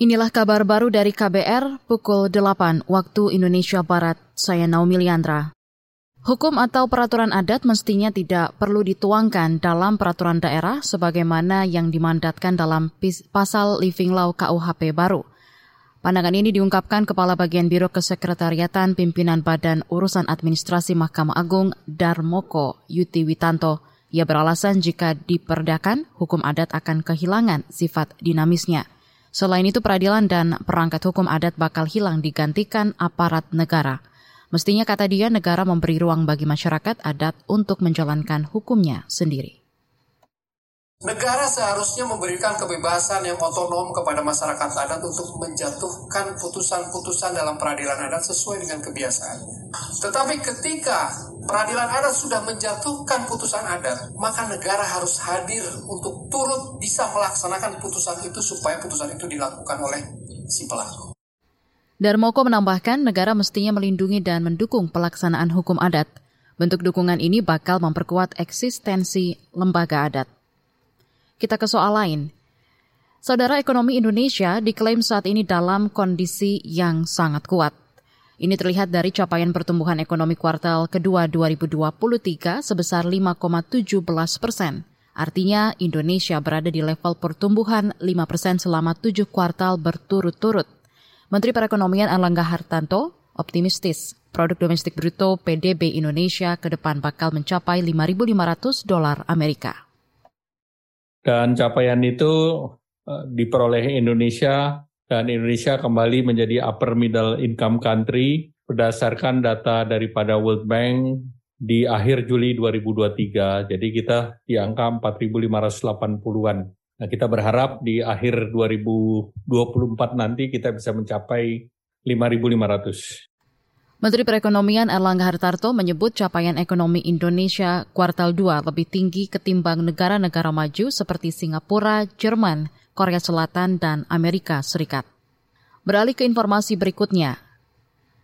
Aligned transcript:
Inilah 0.00 0.32
kabar 0.32 0.64
baru 0.64 0.88
dari 0.88 1.12
KBR 1.12 1.84
pukul 1.84 2.32
8 2.32 2.88
waktu 2.88 3.36
Indonesia 3.36 3.84
Barat. 3.84 4.16
Saya 4.32 4.64
Naomi 4.64 4.96
Liandra. 4.96 5.52
Hukum 6.24 6.56
atau 6.56 6.88
peraturan 6.88 7.36
adat 7.36 7.68
mestinya 7.68 8.08
tidak 8.08 8.56
perlu 8.56 8.80
dituangkan 8.80 9.60
dalam 9.60 10.00
peraturan 10.00 10.40
daerah 10.40 10.80
sebagaimana 10.80 11.68
yang 11.68 11.92
dimandatkan 11.92 12.56
dalam 12.56 12.88
pasal 13.28 13.76
Living 13.84 14.16
Law 14.16 14.32
KUHP 14.32 14.96
baru. 14.96 15.20
Pandangan 16.00 16.32
ini 16.32 16.48
diungkapkan 16.48 17.04
Kepala 17.04 17.36
Bagian 17.36 17.68
Biro 17.68 17.92
Kesekretariatan 17.92 18.96
Pimpinan 18.96 19.44
Badan 19.44 19.84
Urusan 19.92 20.24
Administrasi 20.32 20.96
Mahkamah 20.96 21.36
Agung 21.36 21.76
Darmoko 21.84 22.80
Yuti 22.88 23.28
Witanto. 23.28 23.84
Ia 24.16 24.24
beralasan 24.24 24.80
jika 24.80 25.12
diperdakan, 25.12 26.08
hukum 26.16 26.40
adat 26.40 26.72
akan 26.72 27.04
kehilangan 27.04 27.68
sifat 27.68 28.16
dinamisnya. 28.24 28.88
Selain 29.30 29.62
itu, 29.62 29.78
peradilan 29.78 30.26
dan 30.26 30.58
perangkat 30.66 31.06
hukum 31.06 31.30
adat 31.30 31.54
bakal 31.54 31.86
hilang 31.86 32.18
digantikan 32.18 32.98
aparat 32.98 33.46
negara. 33.54 34.02
Mestinya 34.50 34.82
kata 34.82 35.06
dia 35.06 35.30
negara 35.30 35.62
memberi 35.62 36.02
ruang 36.02 36.26
bagi 36.26 36.42
masyarakat 36.42 36.98
adat 37.06 37.38
untuk 37.46 37.78
menjalankan 37.86 38.50
hukumnya 38.50 39.06
sendiri. 39.06 39.59
Negara 41.00 41.48
seharusnya 41.48 42.04
memberikan 42.04 42.60
kebebasan 42.60 43.24
yang 43.24 43.40
otonom 43.40 43.88
kepada 43.88 44.20
masyarakat 44.20 44.68
adat 44.68 45.00
untuk 45.00 45.32
menjatuhkan 45.40 46.36
putusan-putusan 46.36 47.32
dalam 47.32 47.56
peradilan 47.56 48.04
adat 48.04 48.20
sesuai 48.28 48.60
dengan 48.60 48.84
kebiasaannya. 48.84 49.72
Tetapi 49.96 50.34
ketika 50.44 51.08
peradilan 51.48 51.88
adat 51.88 52.12
sudah 52.12 52.44
menjatuhkan 52.44 53.24
putusan 53.24 53.64
adat, 53.64 54.12
maka 54.20 54.44
negara 54.44 54.84
harus 54.84 55.16
hadir 55.24 55.64
untuk 55.88 56.28
turut 56.28 56.76
bisa 56.76 57.08
melaksanakan 57.16 57.80
putusan 57.80 58.20
itu 58.20 58.44
supaya 58.44 58.76
putusan 58.76 59.16
itu 59.16 59.24
dilakukan 59.24 59.80
oleh 59.80 60.04
si 60.52 60.68
pelaku. 60.68 61.16
Darmoko 61.96 62.44
menambahkan 62.44 63.08
negara 63.08 63.32
mestinya 63.32 63.72
melindungi 63.72 64.20
dan 64.20 64.44
mendukung 64.44 64.92
pelaksanaan 64.92 65.48
hukum 65.48 65.80
adat. 65.80 66.12
Bentuk 66.60 66.84
dukungan 66.84 67.24
ini 67.24 67.40
bakal 67.40 67.80
memperkuat 67.80 68.36
eksistensi 68.36 69.40
lembaga 69.56 70.04
adat. 70.04 70.39
Kita 71.40 71.56
ke 71.56 71.64
soal 71.64 71.96
lain. 71.96 72.28
Saudara 73.24 73.56
ekonomi 73.56 73.96
Indonesia 73.96 74.60
diklaim 74.60 75.00
saat 75.00 75.24
ini 75.24 75.40
dalam 75.40 75.88
kondisi 75.88 76.60
yang 76.68 77.08
sangat 77.08 77.48
kuat. 77.48 77.72
Ini 78.36 78.60
terlihat 78.60 78.92
dari 78.92 79.08
capaian 79.08 79.48
pertumbuhan 79.48 80.04
ekonomi 80.04 80.36
kuartal 80.36 80.84
kedua 80.84 81.24
2023 81.32 82.60
sebesar 82.60 83.08
5,17 83.08 84.04
persen. 84.36 84.84
Artinya 85.16 85.72
Indonesia 85.80 86.36
berada 86.44 86.68
di 86.68 86.84
level 86.84 87.16
pertumbuhan 87.16 87.96
5 87.96 88.04
persen 88.28 88.60
selama 88.60 88.92
tujuh 89.00 89.24
kuartal 89.32 89.80
berturut-turut. 89.80 90.68
Menteri 91.32 91.56
Perekonomian 91.56 92.12
Erlangga 92.12 92.44
Hartanto 92.44 93.32
optimistis 93.32 94.12
produk 94.28 94.68
domestik 94.68 94.92
bruto 94.92 95.40
PDB 95.40 95.96
Indonesia 95.96 96.60
ke 96.60 96.68
depan 96.68 97.00
bakal 97.00 97.32
mencapai 97.32 97.80
5.500 97.80 98.84
dolar 98.84 99.24
Amerika. 99.24 99.89
Dan 101.20 101.52
capaian 101.52 102.00
itu 102.00 102.32
uh, 103.04 103.24
diperoleh 103.28 104.00
Indonesia 104.00 104.80
dan 105.10 105.26
Indonesia 105.26 105.76
kembali 105.76 106.22
menjadi 106.22 106.64
upper 106.64 106.94
middle 106.94 107.36
income 107.42 107.82
country 107.82 108.54
berdasarkan 108.64 109.42
data 109.42 109.82
daripada 109.82 110.38
World 110.38 110.64
Bank 110.70 111.18
di 111.60 111.84
akhir 111.84 112.24
Juli 112.30 112.56
2023. 112.56 113.68
Jadi 113.68 113.86
kita 113.92 114.40
di 114.46 114.56
angka 114.56 114.88
4.580-an. 115.02 116.58
Nah, 117.00 117.08
kita 117.08 117.26
berharap 117.28 117.84
di 117.84 118.00
akhir 118.00 118.54
2024 118.54 120.14
nanti 120.16 120.48
kita 120.48 120.72
bisa 120.72 120.94
mencapai 120.96 121.68
5.500. 122.06 123.29
Menteri 124.00 124.24
Perekonomian 124.24 124.88
Erlangga 124.88 125.28
Hartarto 125.28 125.76
menyebut 125.76 126.16
capaian 126.16 126.56
ekonomi 126.56 127.04
Indonesia 127.04 127.84
kuartal 127.92 128.32
2 128.32 128.64
lebih 128.64 128.88
tinggi 128.88 129.28
ketimbang 129.28 129.84
negara-negara 129.84 130.48
maju 130.48 130.88
seperti 130.88 131.28
Singapura, 131.28 132.08
Jerman, 132.16 132.72
Korea 132.96 133.20
Selatan, 133.20 133.76
dan 133.76 134.08
Amerika 134.08 134.64
Serikat. 134.64 135.04
Beralih 135.84 136.16
ke 136.16 136.24
informasi 136.24 136.80
berikutnya. 136.80 137.44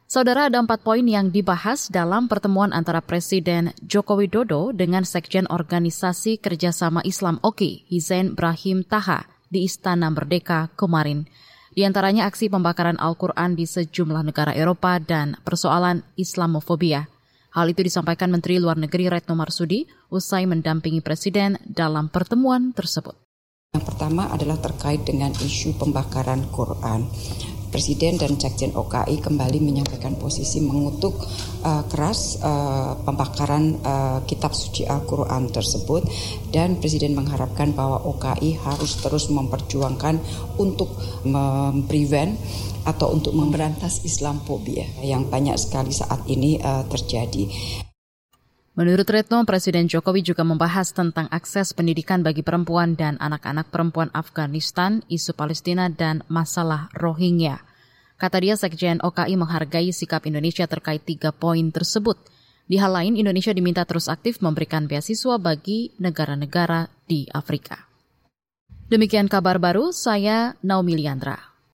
Saudara 0.09 0.49
ada 0.49 0.65
empat 0.65 0.81
poin 0.81 1.05
yang 1.05 1.29
dibahas 1.29 1.93
dalam 1.93 2.25
pertemuan 2.25 2.73
antara 2.73 3.05
Presiden 3.05 3.77
Joko 3.85 4.17
Widodo 4.17 4.73
dengan 4.73 5.05
Sekjen 5.05 5.45
Organisasi 5.45 6.41
Kerjasama 6.41 7.05
Islam 7.05 7.37
OKI, 7.45 7.85
Hizain 7.93 8.33
Brahim 8.33 8.81
Taha, 8.81 9.29
di 9.53 9.69
Istana 9.69 10.09
Merdeka 10.09 10.73
kemarin 10.73 11.29
di 11.77 11.85
antaranya 11.85 12.25
aksi 12.25 12.49
pembakaran 12.49 12.97
Al-Quran 12.97 13.53
di 13.53 13.69
sejumlah 13.69 14.25
negara 14.25 14.57
Eropa 14.57 14.97
dan 14.97 15.37
persoalan 15.45 16.01
Islamofobia. 16.17 17.05
Hal 17.53 17.69
itu 17.69 17.85
disampaikan 17.85 18.33
Menteri 18.33 18.57
Luar 18.57 18.81
Negeri 18.81 19.13
Retno 19.13 19.37
Marsudi 19.37 19.85
usai 20.09 20.49
mendampingi 20.49 21.05
Presiden 21.05 21.61
dalam 21.69 22.09
pertemuan 22.09 22.73
tersebut. 22.73 23.13
Yang 23.77 23.93
pertama 23.93 24.33
adalah 24.33 24.57
terkait 24.57 25.05
dengan 25.05 25.37
isu 25.37 25.77
pembakaran 25.77 26.49
Quran. 26.49 27.13
Presiden 27.77 28.17
dan 28.17 28.41
Sekjen 28.41 28.73
OKI 28.73 29.21
kembali 29.21 29.61
menyampaikan 29.61 30.17
posisi 30.17 30.65
mengutuk 30.65 31.21
uh, 31.61 31.85
keras 31.93 32.41
uh, 32.41 32.97
pembakaran 33.05 33.77
uh, 33.85 34.25
kitab 34.25 34.57
suci 34.57 34.89
Al-Quran 34.89 35.53
tersebut 35.53 36.01
dan 36.49 36.81
Presiden 36.81 37.13
mengharapkan 37.13 37.77
bahwa 37.77 38.01
OKI 38.01 38.57
harus 38.65 38.97
terus 39.05 39.29
memperjuangkan 39.29 40.17
untuk 40.57 40.97
memprevent 41.29 42.41
atau 42.89 43.13
untuk 43.13 43.37
memberantas 43.37 44.01
Islamophobia 44.09 44.89
yang 45.05 45.29
banyak 45.29 45.61
sekali 45.61 45.93
saat 45.93 46.25
ini 46.33 46.57
uh, 46.57 46.81
terjadi. 46.89 47.45
Menurut 48.77 49.09
Retno, 49.09 49.41
Presiden 49.49 49.89
Jokowi 49.89 50.21
juga 50.21 50.45
membahas 50.45 50.93
tentang 50.93 51.33
akses 51.33 51.73
pendidikan 51.73 52.21
bagi 52.21 52.45
perempuan 52.45 52.93
dan 52.93 53.17
anak-anak 53.25 53.73
perempuan 53.73 54.13
Afghanistan, 54.13 55.01
isu 55.09 55.33
Palestina, 55.33 55.89
dan 55.89 56.21
masalah 56.29 56.93
Rohingya. 56.93 57.65
Kata 58.21 58.37
dia, 58.37 58.53
Sekjen 58.53 59.01
OKI 59.01 59.33
menghargai 59.41 59.97
sikap 59.97 60.29
Indonesia 60.29 60.69
terkait 60.69 61.01
tiga 61.09 61.33
poin 61.33 61.73
tersebut. 61.73 62.21
Di 62.69 62.77
hal 62.77 62.93
lain, 62.93 63.17
Indonesia 63.17 63.57
diminta 63.57 63.89
terus 63.89 64.13
aktif 64.13 64.45
memberikan 64.45 64.85
beasiswa 64.85 65.41
bagi 65.41 65.97
negara-negara 65.97 66.93
di 67.09 67.25
Afrika. 67.33 67.81
Demikian 68.93 69.33
kabar 69.33 69.57
baru, 69.57 69.89
saya 69.89 70.53
Naomi 70.61 71.01
Liandra. 71.01 71.56